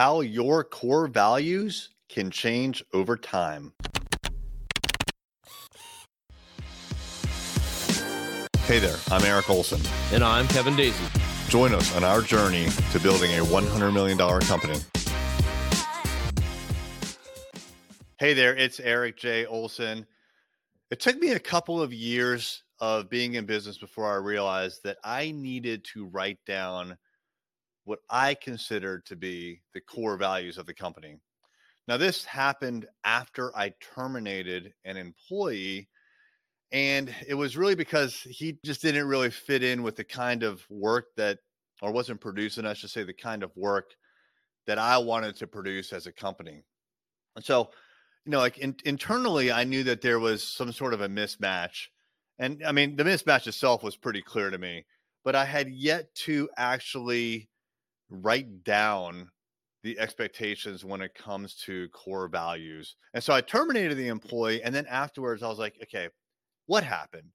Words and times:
how 0.00 0.22
your 0.22 0.64
core 0.64 1.06
values 1.08 1.90
can 2.08 2.30
change 2.30 2.82
over 2.94 3.18
time. 3.18 3.70
Hey 8.60 8.78
there, 8.78 8.96
I'm 9.10 9.22
Eric 9.26 9.50
Olson. 9.50 9.78
And 10.14 10.24
I'm 10.24 10.48
Kevin 10.48 10.72
Daisey. 10.72 11.50
Join 11.50 11.74
us 11.74 11.94
on 11.94 12.02
our 12.02 12.22
journey 12.22 12.68
to 12.92 13.00
building 13.00 13.30
a 13.32 13.44
$100 13.44 13.92
million 13.92 14.16
company. 14.16 14.78
Hey 18.18 18.32
there, 18.32 18.56
it's 18.56 18.80
Eric 18.80 19.18
J. 19.18 19.44
Olson. 19.44 20.06
It 20.90 21.00
took 21.00 21.18
me 21.18 21.32
a 21.32 21.38
couple 21.38 21.78
of 21.78 21.92
years 21.92 22.62
of 22.78 23.10
being 23.10 23.34
in 23.34 23.44
business 23.44 23.76
before 23.76 24.10
I 24.10 24.16
realized 24.16 24.80
that 24.84 24.96
I 25.04 25.32
needed 25.32 25.84
to 25.92 26.06
write 26.06 26.38
down 26.46 26.96
what 27.90 27.98
I 28.08 28.34
considered 28.34 29.04
to 29.06 29.16
be 29.16 29.62
the 29.74 29.80
core 29.80 30.16
values 30.16 30.58
of 30.58 30.66
the 30.66 30.72
company. 30.72 31.16
Now, 31.88 31.96
this 31.96 32.24
happened 32.24 32.86
after 33.02 33.54
I 33.56 33.72
terminated 33.96 34.72
an 34.84 34.96
employee 34.96 35.88
and 36.70 37.12
it 37.26 37.34
was 37.34 37.56
really 37.56 37.74
because 37.74 38.20
he 38.20 38.60
just 38.64 38.80
didn't 38.80 39.08
really 39.08 39.28
fit 39.28 39.64
in 39.64 39.82
with 39.82 39.96
the 39.96 40.04
kind 40.04 40.44
of 40.44 40.64
work 40.70 41.06
that, 41.16 41.40
or 41.82 41.90
wasn't 41.90 42.20
producing, 42.20 42.64
I 42.64 42.74
should 42.74 42.90
say, 42.90 43.02
the 43.02 43.12
kind 43.12 43.42
of 43.42 43.50
work 43.56 43.90
that 44.68 44.78
I 44.78 44.96
wanted 44.98 45.34
to 45.38 45.48
produce 45.48 45.92
as 45.92 46.06
a 46.06 46.12
company. 46.12 46.62
And 47.34 47.44
so, 47.44 47.70
you 48.24 48.30
know, 48.30 48.38
like 48.38 48.58
in, 48.58 48.76
internally, 48.84 49.50
I 49.50 49.64
knew 49.64 49.82
that 49.82 50.00
there 50.00 50.20
was 50.20 50.44
some 50.44 50.70
sort 50.70 50.94
of 50.94 51.00
a 51.00 51.08
mismatch. 51.08 51.88
And 52.38 52.62
I 52.64 52.70
mean, 52.70 52.94
the 52.94 53.02
mismatch 53.02 53.48
itself 53.48 53.82
was 53.82 53.96
pretty 53.96 54.22
clear 54.22 54.48
to 54.48 54.58
me, 54.58 54.86
but 55.24 55.34
I 55.34 55.44
had 55.44 55.68
yet 55.68 56.14
to 56.26 56.48
actually 56.56 57.48
write 58.10 58.64
down 58.64 59.30
the 59.82 59.98
expectations 59.98 60.84
when 60.84 61.00
it 61.00 61.14
comes 61.14 61.54
to 61.54 61.88
core 61.88 62.28
values. 62.28 62.96
And 63.14 63.24
so 63.24 63.32
I 63.32 63.40
terminated 63.40 63.96
the 63.96 64.08
employee. 64.08 64.62
And 64.62 64.74
then 64.74 64.86
afterwards, 64.86 65.42
I 65.42 65.48
was 65.48 65.58
like, 65.58 65.78
okay, 65.82 66.08
what 66.66 66.84
happened. 66.84 67.30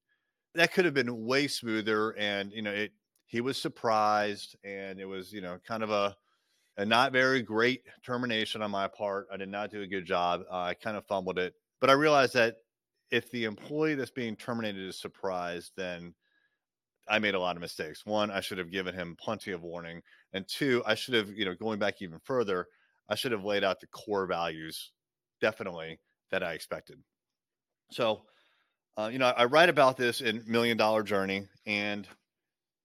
That 0.54 0.72
could 0.72 0.84
have 0.84 0.94
been 0.94 1.26
way 1.26 1.48
smoother. 1.48 2.12
And, 2.12 2.52
you 2.52 2.62
know, 2.62 2.70
it, 2.70 2.92
he 3.26 3.40
was 3.40 3.60
surprised 3.60 4.56
and 4.64 5.00
it 5.00 5.04
was, 5.04 5.32
you 5.32 5.40
know, 5.40 5.58
kind 5.66 5.82
of 5.82 5.90
a, 5.90 6.16
a 6.78 6.86
not 6.86 7.12
very 7.12 7.42
great 7.42 7.82
termination 8.04 8.62
on 8.62 8.70
my 8.70 8.86
part. 8.86 9.26
I 9.32 9.36
did 9.36 9.48
not 9.48 9.70
do 9.70 9.82
a 9.82 9.86
good 9.86 10.06
job. 10.06 10.42
Uh, 10.50 10.60
I 10.60 10.74
kind 10.74 10.96
of 10.96 11.04
fumbled 11.06 11.38
it, 11.38 11.54
but 11.80 11.90
I 11.90 11.94
realized 11.94 12.34
that 12.34 12.56
if 13.10 13.30
the 13.30 13.44
employee 13.44 13.94
that's 13.94 14.10
being 14.10 14.36
terminated 14.36 14.88
is 14.88 15.00
surprised, 15.00 15.72
then 15.76 16.14
I 17.08 17.18
made 17.18 17.34
a 17.34 17.40
lot 17.40 17.56
of 17.56 17.62
mistakes. 17.62 18.04
One, 18.04 18.30
I 18.30 18.40
should 18.40 18.58
have 18.58 18.70
given 18.70 18.94
him 18.94 19.16
plenty 19.18 19.52
of 19.52 19.62
warning, 19.62 20.02
and 20.32 20.46
two, 20.48 20.82
I 20.86 20.94
should 20.94 21.14
have, 21.14 21.30
you 21.30 21.44
know, 21.44 21.54
going 21.54 21.78
back 21.78 22.02
even 22.02 22.18
further, 22.24 22.66
I 23.08 23.14
should 23.14 23.32
have 23.32 23.44
laid 23.44 23.64
out 23.64 23.80
the 23.80 23.86
core 23.88 24.26
values 24.26 24.92
definitely 25.40 26.00
that 26.30 26.42
I 26.42 26.52
expected. 26.54 26.98
So 27.92 28.22
uh, 28.98 29.10
you 29.12 29.18
know, 29.18 29.26
I 29.36 29.44
write 29.44 29.68
about 29.68 29.96
this 29.96 30.22
in 30.22 30.42
Million 30.46 30.78
Dollar 30.78 31.02
Journey, 31.02 31.46
and 31.66 32.08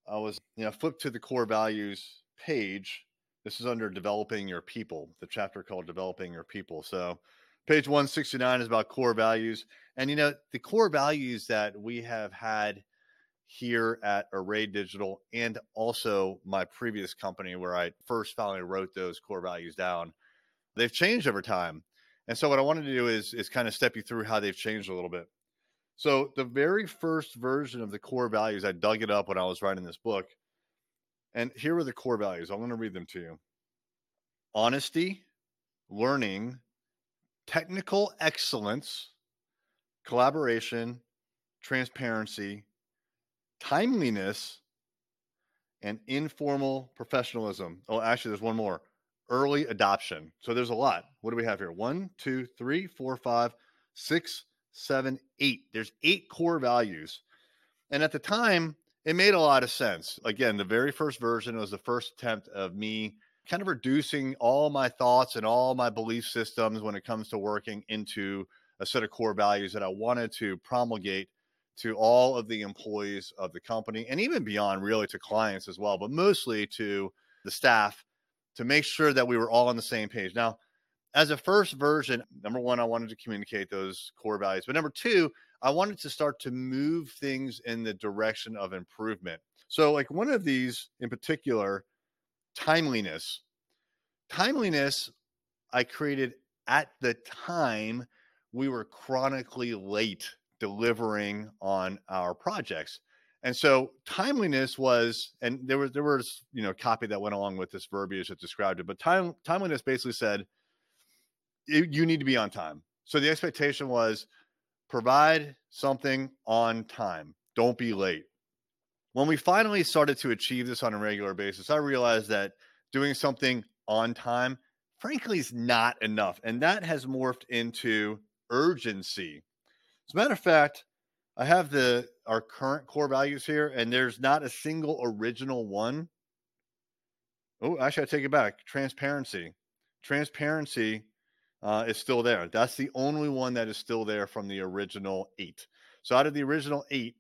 I 0.10 0.18
was, 0.18 0.38
you 0.58 0.66
know, 0.66 0.72
flipped 0.72 1.02
to 1.02 1.10
the 1.10 1.20
core 1.20 1.46
values 1.46 2.24
page. 2.38 3.06
This 3.46 3.62
is 3.62 3.66
under 3.66 3.90
developing 3.90 4.48
your 4.48 4.62
people, 4.62 5.10
the 5.22 5.28
chapter 5.28 5.64
called 5.64 5.88
developing 5.88 6.34
your 6.34 6.44
people. 6.44 6.84
So, 6.84 7.18
page 7.66 7.88
169 7.88 8.60
is 8.60 8.68
about 8.68 8.90
core 8.90 9.14
values. 9.14 9.66
And, 9.96 10.10
you 10.10 10.18
know, 10.18 10.34
the 10.52 10.60
core 10.60 10.90
values 10.90 11.48
that 11.48 11.80
we 11.80 12.02
have 12.02 12.34
had 12.34 12.84
here 13.54 14.00
at 14.04 14.28
Array 14.32 14.66
Digital 14.66 15.22
and 15.34 15.58
also 15.76 16.40
my 16.46 16.64
previous 16.64 17.14
company 17.14 17.56
where 17.56 17.76
I 17.76 17.92
first 18.06 18.36
finally 18.36 18.62
wrote 18.62 18.94
those 18.94 19.20
core 19.20 19.42
values 19.42 19.76
down, 19.76 20.14
they've 20.76 20.92
changed 20.92 21.28
over 21.28 21.42
time. 21.42 21.84
And 22.28 22.38
so, 22.38 22.48
what 22.48 22.60
I 22.60 22.62
wanted 22.62 22.86
to 22.86 22.96
do 22.96 23.08
is, 23.08 23.34
is 23.34 23.50
kind 23.50 23.68
of 23.68 23.74
step 23.74 23.96
you 23.96 24.02
through 24.02 24.24
how 24.24 24.40
they've 24.40 24.56
changed 24.56 24.90
a 24.90 24.94
little 24.94 25.10
bit. 25.10 25.28
So 26.02 26.32
the 26.36 26.44
very 26.44 26.88
first 26.88 27.36
version 27.36 27.80
of 27.80 27.92
the 27.92 28.00
core 28.00 28.28
values, 28.28 28.66
I 28.66 28.72
dug 28.72 29.04
it 29.04 29.12
up 29.12 29.28
when 29.28 29.38
I 29.38 29.46
was 29.46 29.62
writing 29.62 29.84
this 29.84 29.98
book. 29.98 30.26
And 31.36 31.52
here 31.56 31.78
are 31.78 31.84
the 31.84 31.94
core 31.94 32.18
values. 32.18 32.50
I'm 32.50 32.58
going 32.58 32.70
to 32.70 32.76
read 32.76 32.96
them 32.96 33.06
to 33.12 33.20
you. 33.20 33.40
Honesty, 34.56 35.24
learning, 35.92 36.58
technical 37.46 38.14
excellence, 38.20 39.12
collaboration, 40.04 41.02
transparency, 41.62 42.64
timeliness, 43.62 44.60
and 45.82 46.00
informal 46.08 46.92
professionalism. 46.96 47.82
Oh, 47.90 48.02
actually, 48.02 48.30
there's 48.30 48.42
one 48.42 48.56
more 48.56 48.82
early 49.30 49.66
adoption. 49.66 50.32
So 50.42 50.54
there's 50.54 50.70
a 50.70 50.76
lot. 50.76 51.06
What 51.22 51.32
do 51.32 51.38
we 51.38 51.46
have 51.46 51.60
here? 51.60 51.72
One, 51.72 52.10
two, 52.18 52.46
three, 52.58 52.88
four, 52.88 53.18
five, 53.18 53.54
six, 53.94 54.46
seven, 54.74 55.20
eight. 55.40 55.62
There's 55.74 55.92
eight 56.04 56.30
core 56.30 56.60
values. 56.60 57.22
And 57.90 58.04
at 58.04 58.12
the 58.12 58.20
time, 58.20 58.76
it 59.06 59.16
made 59.16 59.34
a 59.34 59.40
lot 59.40 59.64
of 59.64 59.72
sense. 59.72 60.20
Again, 60.26 60.58
the 60.58 60.64
very 60.64 60.92
first 60.92 61.20
version 61.20 61.58
was 61.58 61.72
the 61.72 61.78
first 61.78 62.14
attempt 62.14 62.48
of 62.50 62.76
me 62.76 63.16
kind 63.50 63.62
of 63.62 63.68
reducing 63.68 64.36
all 64.36 64.70
my 64.70 64.88
thoughts 64.88 65.36
and 65.36 65.46
all 65.46 65.74
my 65.74 65.90
belief 65.90 66.26
systems 66.26 66.82
when 66.82 66.96
it 66.96 67.04
comes 67.04 67.30
to 67.30 67.38
working 67.38 67.84
into 67.90 68.46
a 68.80 68.86
set 68.86 69.04
of 69.04 69.10
core 69.10 69.34
values 69.34 69.74
that 69.74 69.84
I 69.84 69.88
wanted 69.88 70.32
to 70.34 70.58
promulgate 70.58 71.30
to 71.78 71.96
all 71.96 72.38
of 72.38 72.48
the 72.48 72.62
employees 72.62 73.34
of 73.38 73.52
the 73.54 73.60
company 73.60 74.06
and 74.10 74.20
even 74.20 74.44
beyond, 74.44 74.84
really, 74.84 75.08
to 75.08 75.20
clients 75.20 75.68
as 75.68 75.80
well, 75.80 75.98
but 75.98 76.12
mostly 76.12 76.68
to 76.68 77.12
the 77.44 77.52
staff 77.52 78.04
to 78.56 78.64
make 78.64 78.84
sure 78.84 79.14
that 79.14 79.28
we 79.28 79.38
were 79.38 79.50
all 79.50 79.68
on 79.68 79.76
the 79.76 79.82
same 79.82 80.10
page. 80.10 80.36
Now, 80.36 80.58
as 81.14 81.32
a 81.32 81.38
first 81.38 81.74
version, 81.74 82.24
number 82.44 82.60
one, 82.60 82.80
I 82.80 82.84
wanted 82.84 83.10
to 83.10 83.16
communicate 83.16 83.70
those 83.70 84.12
core 84.22 84.38
values. 84.38 84.66
But 84.66 84.76
number 84.76 84.90
two, 84.90 85.32
I 85.62 85.70
wanted 85.70 86.00
to 86.00 86.10
start 86.10 86.40
to 86.42 86.52
move 86.52 87.10
things 87.10 87.62
in 87.66 87.84
the 87.84 87.94
direction 87.94 88.56
of 88.56 88.74
improvement. 88.74 89.42
So, 89.68 89.92
like 89.92 90.10
one 90.10 90.30
of 90.30 90.44
these 90.44 90.90
in 91.00 91.10
particular, 91.10 91.86
timeliness. 92.56 93.42
Timeliness, 94.30 95.12
I 95.74 95.84
created 95.84 96.34
at 96.68 96.90
the 97.02 97.14
time 97.26 98.06
we 98.54 98.70
were 98.70 98.86
chronically 98.86 99.74
late 99.74 100.30
delivering 100.62 101.50
on 101.60 102.00
our 102.08 102.36
projects. 102.36 103.00
And 103.44 103.56
so 103.56 103.94
timeliness 104.06 104.78
was, 104.78 105.32
and 105.42 105.60
there 105.64 105.80
was 105.80 105.92
there 105.92 106.04
was 106.04 106.44
you 106.54 106.62
know 106.62 106.74
copy 106.74 107.08
that 107.08 107.20
went 107.20 107.34
along 107.34 107.58
with 107.58 107.72
this 107.72 107.88
verbiage 107.88 108.30
that 108.30 108.40
described 108.40 108.80
it, 108.80 108.86
but 108.86 109.00
time 109.00 109.36
timeliness 109.44 109.82
basically 109.82 110.14
said 110.14 110.46
you 111.68 112.06
need 112.06 112.20
to 112.20 112.26
be 112.26 112.38
on 112.38 112.52
time. 112.52 112.84
So 113.06 113.20
the 113.20 113.30
expectation 113.30 113.90
was 113.90 114.28
provide 114.88 115.56
something 115.72 116.30
on 116.46 116.84
time. 116.84 117.34
Don't 117.56 117.78
be 117.78 117.94
late. 117.94 118.26
When 119.14 119.28
we 119.28 119.36
finally 119.36 119.84
started 119.84 120.18
to 120.20 120.32
achieve 120.32 120.68
this 120.68 120.84
on 120.84 120.94
a 120.94 120.98
regular 120.98 121.34
basis, 121.34 121.70
I 121.72 121.78
realized 121.78 122.30
that 122.30 122.54
doing 122.94 123.14
something 123.14 123.64
on 123.88 124.14
time, 124.14 124.58
frankly, 125.00 125.40
is 125.40 125.52
not 125.52 126.02
enough. 126.04 126.40
And 126.44 126.62
that 126.62 126.84
has 126.84 127.06
morphed 127.06 127.46
into 127.50 128.20
urgency. 128.52 129.44
As 130.12 130.14
a 130.14 130.18
matter 130.18 130.34
of 130.34 130.40
fact, 130.42 130.84
I 131.38 131.46
have 131.46 131.70
the 131.70 132.06
our 132.28 132.42
current 132.42 132.86
core 132.86 133.08
values 133.08 133.46
here, 133.46 133.70
and 133.70 133.94
there's 133.94 134.20
not 134.20 134.44
a 134.44 134.50
single 134.50 135.00
original 135.02 135.66
one. 135.66 136.10
Oh, 137.62 137.80
actually, 137.80 138.04
I 138.04 138.06
take 138.08 138.26
it 138.26 138.30
back. 138.30 138.66
Transparency. 138.66 139.54
Transparency 140.04 141.04
uh, 141.64 141.86
is 141.88 141.96
still 141.96 142.24
there. 142.24 142.50
That's 142.50 142.76
the 142.76 142.90
only 142.94 143.30
one 143.30 143.54
that 143.54 143.70
is 143.70 143.78
still 143.78 144.04
there 144.04 144.28
from 144.28 144.50
the 144.50 144.60
original 144.60 145.30
eight. 145.40 145.66
So 146.04 146.18
out 146.18 146.28
of 146.28 146.34
the 146.34 146.44
original 146.44 146.84
eight, 146.92 147.16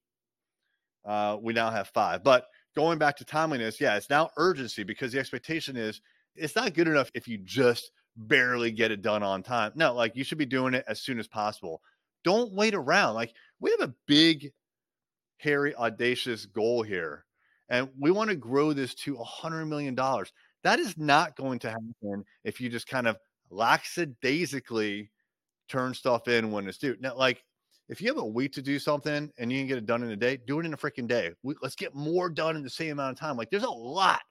uh, 1.06 1.38
we 1.42 1.54
now 1.54 1.70
have 1.70 1.88
five. 1.88 2.26
But 2.26 2.48
going 2.76 2.98
back 2.98 3.16
to 3.20 3.24
timeliness, 3.24 3.80
yeah, 3.80 3.96
it's 3.96 4.10
now 4.10 4.32
urgency 4.36 4.84
because 4.84 5.14
the 5.14 5.20
expectation 5.20 5.78
is 5.78 6.02
it's 6.36 6.58
not 6.58 6.74
good 6.74 6.90
enough 6.90 7.10
if 7.14 7.26
you 7.26 7.38
just 7.38 7.92
barely 8.18 8.70
get 8.70 8.92
it 8.92 9.02
done 9.02 9.24
on 9.24 9.44
time. 9.44 9.72
No, 9.76 9.94
like 9.94 10.18
you 10.18 10.26
should 10.26 10.38
be 10.38 10.46
doing 10.46 10.74
it 10.74 10.84
as 10.90 11.00
soon 11.00 11.20
as 11.22 11.28
possible. 11.30 11.82
Don't 12.24 12.54
wait 12.54 12.74
around. 12.74 13.16
Like 13.16 13.34
we 13.60 13.72
have 13.72 13.90
a 13.90 13.94
big, 14.08 14.52
hairy, 15.38 15.76
audacious 15.76 16.46
goal 16.46 16.84
here, 16.84 17.26
and 17.70 17.90
we 18.00 18.12
want 18.12 18.30
to 18.30 18.36
grow 18.36 18.74
this 18.74 18.94
to 18.96 19.16
a 19.18 19.24
hundred 19.24 19.66
million 19.66 19.96
dollars. 19.96 20.32
That 20.64 20.80
is 20.80 20.98
not 20.98 21.36
going 21.36 21.60
to 21.60 21.70
happen 21.70 22.26
if 22.44 22.62
you 22.62 22.70
just 22.70 22.88
kind 22.88 23.08
of 23.08 23.18
lackadaisically 23.50 25.12
turn 25.68 25.94
stuff 25.94 26.28
in 26.28 26.52
when 26.52 26.68
it's 26.68 26.78
due. 26.78 26.96
Now, 27.00 27.16
like 27.16 27.44
if 27.90 28.02
you 28.02 28.08
have 28.08 28.18
a 28.18 28.26
week 28.26 28.54
to 28.54 28.62
do 28.62 28.80
something 28.80 29.32
and 29.38 29.52
you 29.52 29.60
can 29.60 29.68
get 29.68 29.78
it 29.78 29.86
done 29.86 30.04
in 30.04 30.12
a 30.12 30.16
day, 30.16 30.38
do 30.48 30.60
it 30.60 30.66
in 30.66 30.74
a 30.74 30.78
freaking 30.78 31.08
day. 31.08 31.32
We, 31.44 31.56
let's 31.62 31.76
get 31.76 31.96
more 31.96 32.30
done 32.30 32.56
in 32.56 32.64
the 32.64 32.70
same 32.70 32.92
amount 32.92 33.14
of 33.14 33.20
time. 33.20 33.38
Like 33.38 33.50
there's 33.50 33.64
a 33.64 33.70
lot 33.70 34.22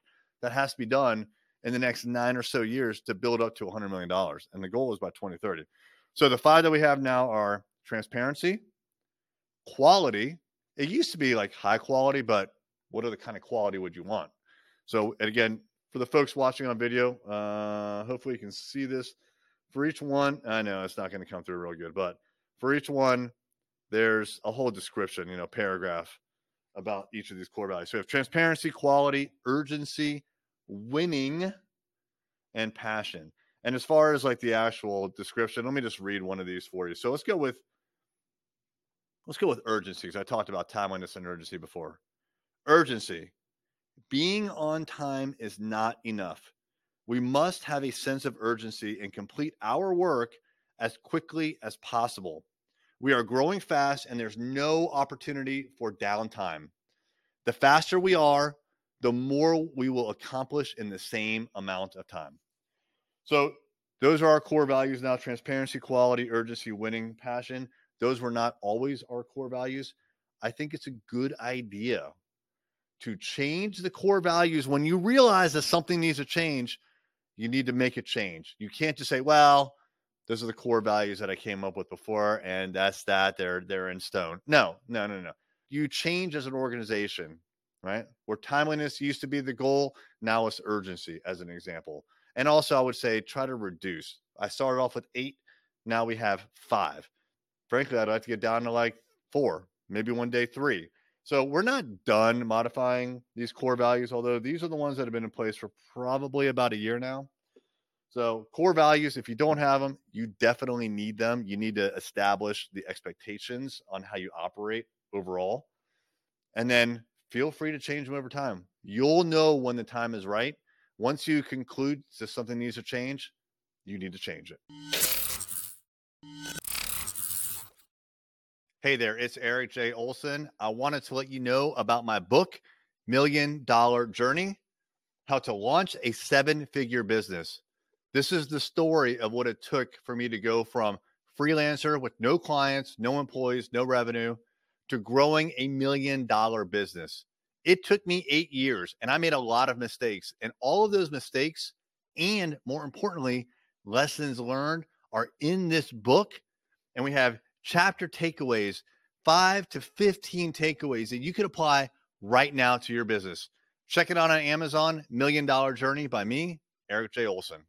that 0.42 0.52
has 0.52 0.72
to 0.72 0.78
be 0.78 0.86
done 0.86 1.26
in 1.64 1.72
the 1.72 1.78
next 1.78 2.06
nine 2.06 2.36
or 2.36 2.42
so 2.42 2.62
years 2.62 3.02
to 3.02 3.14
build 3.14 3.42
up 3.42 3.54
to 3.56 3.66
$100 3.66 3.90
million. 3.90 4.10
And 4.54 4.64
the 4.64 4.68
goal 4.68 4.92
is 4.92 4.98
by 4.98 5.10
2030. 5.10 5.64
So 6.14 6.28
the 6.28 6.38
five 6.38 6.64
that 6.64 6.70
we 6.70 6.80
have 6.80 7.02
now 7.02 7.28
are 7.30 7.64
transparency, 7.84 8.60
quality. 9.66 10.38
It 10.76 10.88
used 10.88 11.12
to 11.12 11.18
be 11.18 11.34
like 11.34 11.52
high 11.52 11.78
quality, 11.78 12.22
but 12.22 12.54
what 12.90 13.04
are 13.04 13.10
the 13.10 13.16
kind 13.16 13.36
of 13.36 13.42
quality 13.42 13.78
would 13.78 13.94
you 13.94 14.02
want? 14.02 14.30
So, 14.86 15.14
and 15.20 15.28
again, 15.28 15.60
for 15.92 15.98
the 15.98 16.06
folks 16.06 16.36
watching 16.36 16.66
on 16.66 16.78
video, 16.78 17.14
uh, 17.28 18.04
hopefully 18.04 18.34
you 18.34 18.38
can 18.38 18.52
see 18.52 18.86
this. 18.86 19.14
For 19.70 19.86
each 19.86 20.02
one, 20.02 20.40
I 20.46 20.62
know 20.62 20.82
it's 20.82 20.96
not 20.96 21.10
going 21.10 21.22
to 21.22 21.30
come 21.30 21.44
through 21.44 21.58
real 21.58 21.74
good, 21.74 21.94
but 21.94 22.18
for 22.58 22.74
each 22.74 22.90
one, 22.90 23.30
there's 23.90 24.40
a 24.44 24.52
whole 24.52 24.70
description, 24.70 25.28
you 25.28 25.36
know, 25.36 25.46
paragraph 25.46 26.18
about 26.76 27.08
each 27.12 27.30
of 27.30 27.36
these 27.36 27.48
core 27.48 27.68
values. 27.68 27.90
So 27.90 27.98
we 27.98 28.00
have 28.00 28.06
transparency, 28.06 28.70
quality, 28.70 29.30
urgency, 29.46 30.24
winning, 30.68 31.52
and 32.54 32.74
passion. 32.74 33.32
And 33.64 33.74
as 33.74 33.84
far 33.84 34.14
as 34.14 34.24
like 34.24 34.40
the 34.40 34.54
actual 34.54 35.08
description, 35.08 35.64
let 35.64 35.74
me 35.74 35.80
just 35.80 36.00
read 36.00 36.22
one 36.22 36.40
of 36.40 36.46
these 36.46 36.66
for 36.66 36.88
you. 36.88 36.94
So 36.94 37.10
let's 37.10 37.22
go 37.22 37.36
with 37.36 37.56
let's 39.26 39.38
go 39.38 39.46
with 39.48 39.60
urgency 39.66 40.08
because 40.08 40.20
I 40.20 40.24
talked 40.24 40.48
about 40.48 40.68
timeliness 40.68 41.16
and 41.16 41.26
urgency 41.26 41.58
before. 41.58 42.00
Urgency. 42.66 43.32
Being 44.08 44.48
on 44.50 44.86
time 44.86 45.34
is 45.38 45.58
not 45.58 45.96
enough. 46.04 46.40
We 47.06 47.20
must 47.20 47.64
have 47.64 47.84
a 47.84 47.90
sense 47.90 48.24
of 48.24 48.36
urgency 48.40 49.00
and 49.00 49.12
complete 49.12 49.54
our 49.62 49.92
work 49.94 50.32
as 50.78 50.96
quickly 51.02 51.58
as 51.62 51.76
possible. 51.78 52.44
We 53.00 53.12
are 53.12 53.22
growing 53.22 53.60
fast 53.60 54.06
and 54.06 54.18
there's 54.18 54.38
no 54.38 54.88
opportunity 54.88 55.68
for 55.78 55.92
downtime. 55.92 56.68
The 57.46 57.52
faster 57.52 58.00
we 58.00 58.14
are, 58.14 58.56
the 59.00 59.12
more 59.12 59.66
we 59.74 59.88
will 59.88 60.10
accomplish 60.10 60.74
in 60.78 60.88
the 60.88 60.98
same 60.98 61.48
amount 61.54 61.96
of 61.96 62.06
time. 62.06 62.38
So, 63.30 63.52
those 64.00 64.22
are 64.22 64.28
our 64.28 64.40
core 64.40 64.66
values 64.66 65.02
now 65.02 65.14
transparency, 65.14 65.78
quality, 65.78 66.32
urgency, 66.32 66.72
winning, 66.72 67.14
passion. 67.14 67.68
Those 68.00 68.20
were 68.20 68.32
not 68.32 68.56
always 68.60 69.04
our 69.08 69.22
core 69.22 69.48
values. 69.48 69.94
I 70.42 70.50
think 70.50 70.74
it's 70.74 70.88
a 70.88 70.96
good 71.08 71.32
idea 71.38 72.10
to 73.02 73.16
change 73.16 73.78
the 73.78 73.88
core 73.90 74.20
values 74.20 74.66
when 74.66 74.84
you 74.84 74.98
realize 74.98 75.52
that 75.52 75.62
something 75.62 76.00
needs 76.00 76.18
to 76.18 76.24
change. 76.24 76.80
You 77.36 77.48
need 77.48 77.66
to 77.66 77.72
make 77.72 77.98
a 77.98 78.02
change. 78.02 78.56
You 78.58 78.68
can't 78.68 78.96
just 78.96 79.10
say, 79.10 79.20
well, 79.20 79.74
those 80.26 80.42
are 80.42 80.46
the 80.46 80.52
core 80.52 80.80
values 80.80 81.20
that 81.20 81.30
I 81.30 81.36
came 81.36 81.62
up 81.62 81.76
with 81.76 81.88
before, 81.88 82.42
and 82.44 82.74
that's 82.74 83.04
that. 83.04 83.36
They're 83.36 83.62
they're 83.64 83.90
in 83.90 84.00
stone. 84.00 84.40
No, 84.48 84.74
no, 84.88 85.06
no, 85.06 85.20
no. 85.20 85.32
You 85.68 85.86
change 85.86 86.34
as 86.34 86.46
an 86.46 86.54
organization, 86.54 87.38
right? 87.84 88.06
Where 88.26 88.38
timeliness 88.38 89.00
used 89.00 89.20
to 89.20 89.28
be 89.28 89.40
the 89.40 89.52
goal, 89.52 89.94
now 90.20 90.48
it's 90.48 90.60
urgency, 90.64 91.20
as 91.24 91.40
an 91.40 91.48
example. 91.48 92.04
And 92.36 92.48
also, 92.48 92.76
I 92.78 92.80
would 92.80 92.96
say 92.96 93.20
try 93.20 93.46
to 93.46 93.54
reduce. 93.54 94.20
I 94.38 94.48
started 94.48 94.80
off 94.80 94.94
with 94.94 95.06
eight, 95.14 95.36
now 95.86 96.04
we 96.04 96.16
have 96.16 96.46
five. 96.54 97.08
Frankly, 97.68 97.98
I'd 97.98 98.08
like 98.08 98.22
to 98.22 98.28
get 98.28 98.40
down 98.40 98.62
to 98.64 98.70
like 98.70 98.96
four, 99.32 99.68
maybe 99.88 100.12
one 100.12 100.30
day 100.30 100.46
three. 100.46 100.88
So 101.22 101.44
we're 101.44 101.62
not 101.62 101.84
done 102.04 102.46
modifying 102.46 103.22
these 103.36 103.52
core 103.52 103.76
values, 103.76 104.12
although 104.12 104.38
these 104.38 104.62
are 104.62 104.68
the 104.68 104.76
ones 104.76 104.96
that 104.96 105.04
have 105.04 105.12
been 105.12 105.24
in 105.24 105.30
place 105.30 105.56
for 105.56 105.70
probably 105.92 106.48
about 106.48 106.72
a 106.72 106.76
year 106.76 106.98
now. 106.98 107.28
So, 108.08 108.48
core 108.50 108.72
values, 108.72 109.16
if 109.16 109.28
you 109.28 109.36
don't 109.36 109.58
have 109.58 109.80
them, 109.80 109.96
you 110.10 110.26
definitely 110.40 110.88
need 110.88 111.16
them. 111.16 111.44
You 111.46 111.56
need 111.56 111.76
to 111.76 111.94
establish 111.94 112.68
the 112.72 112.84
expectations 112.88 113.80
on 113.88 114.02
how 114.02 114.16
you 114.16 114.30
operate 114.36 114.86
overall. 115.14 115.68
And 116.56 116.68
then 116.68 117.04
feel 117.30 117.52
free 117.52 117.70
to 117.70 117.78
change 117.78 118.08
them 118.08 118.16
over 118.16 118.28
time. 118.28 118.66
You'll 118.82 119.22
know 119.22 119.54
when 119.54 119.76
the 119.76 119.84
time 119.84 120.14
is 120.14 120.26
right. 120.26 120.56
Once 121.00 121.26
you 121.26 121.42
conclude 121.42 122.02
that 122.18 122.28
something 122.28 122.58
needs 122.58 122.74
to 122.74 122.82
change, 122.82 123.32
you 123.86 123.96
need 123.96 124.12
to 124.12 124.18
change 124.18 124.52
it. 124.52 124.58
Hey 128.82 128.96
there, 128.96 129.16
it's 129.16 129.38
Eric 129.38 129.70
J. 129.70 129.94
Olson. 129.94 130.50
I 130.60 130.68
wanted 130.68 131.02
to 131.04 131.14
let 131.14 131.30
you 131.30 131.40
know 131.40 131.72
about 131.72 132.04
my 132.04 132.18
book, 132.18 132.60
Million 133.06 133.62
Dollar 133.64 134.06
Journey 134.06 134.60
How 135.24 135.38
to 135.38 135.54
Launch 135.54 135.96
a 136.02 136.12
Seven 136.12 136.66
Figure 136.66 137.02
Business. 137.02 137.62
This 138.12 138.30
is 138.30 138.46
the 138.46 138.60
story 138.60 139.18
of 139.20 139.32
what 139.32 139.46
it 139.46 139.62
took 139.62 139.94
for 140.04 140.14
me 140.14 140.28
to 140.28 140.38
go 140.38 140.64
from 140.64 140.98
freelancer 141.38 141.98
with 141.98 142.12
no 142.20 142.38
clients, 142.38 142.96
no 142.98 143.20
employees, 143.20 143.70
no 143.72 143.84
revenue 143.84 144.36
to 144.90 144.98
growing 144.98 145.54
a 145.56 145.66
million 145.66 146.26
dollar 146.26 146.66
business. 146.66 147.24
It 147.64 147.84
took 147.84 148.06
me 148.06 148.24
eight 148.30 148.52
years 148.52 148.94
and 149.00 149.10
I 149.10 149.18
made 149.18 149.32
a 149.32 149.38
lot 149.38 149.68
of 149.68 149.78
mistakes. 149.78 150.32
And 150.40 150.52
all 150.60 150.84
of 150.84 150.92
those 150.92 151.10
mistakes, 151.10 151.72
and 152.16 152.58
more 152.66 152.84
importantly, 152.84 153.48
lessons 153.84 154.40
learned, 154.40 154.84
are 155.12 155.28
in 155.40 155.68
this 155.68 155.90
book. 155.92 156.32
And 156.96 157.04
we 157.04 157.12
have 157.12 157.40
chapter 157.62 158.08
takeaways, 158.08 158.82
five 159.24 159.68
to 159.70 159.80
15 159.80 160.52
takeaways 160.52 161.10
that 161.10 161.18
you 161.18 161.32
can 161.32 161.44
apply 161.44 161.90
right 162.20 162.54
now 162.54 162.76
to 162.78 162.92
your 162.92 163.04
business. 163.04 163.50
Check 163.88 164.10
it 164.10 164.18
out 164.18 164.30
on 164.30 164.38
Amazon 164.38 165.04
Million 165.10 165.46
Dollar 165.46 165.72
Journey 165.72 166.06
by 166.06 166.24
me, 166.24 166.60
Eric 166.90 167.12
J. 167.12 167.26
Olson 167.26 167.64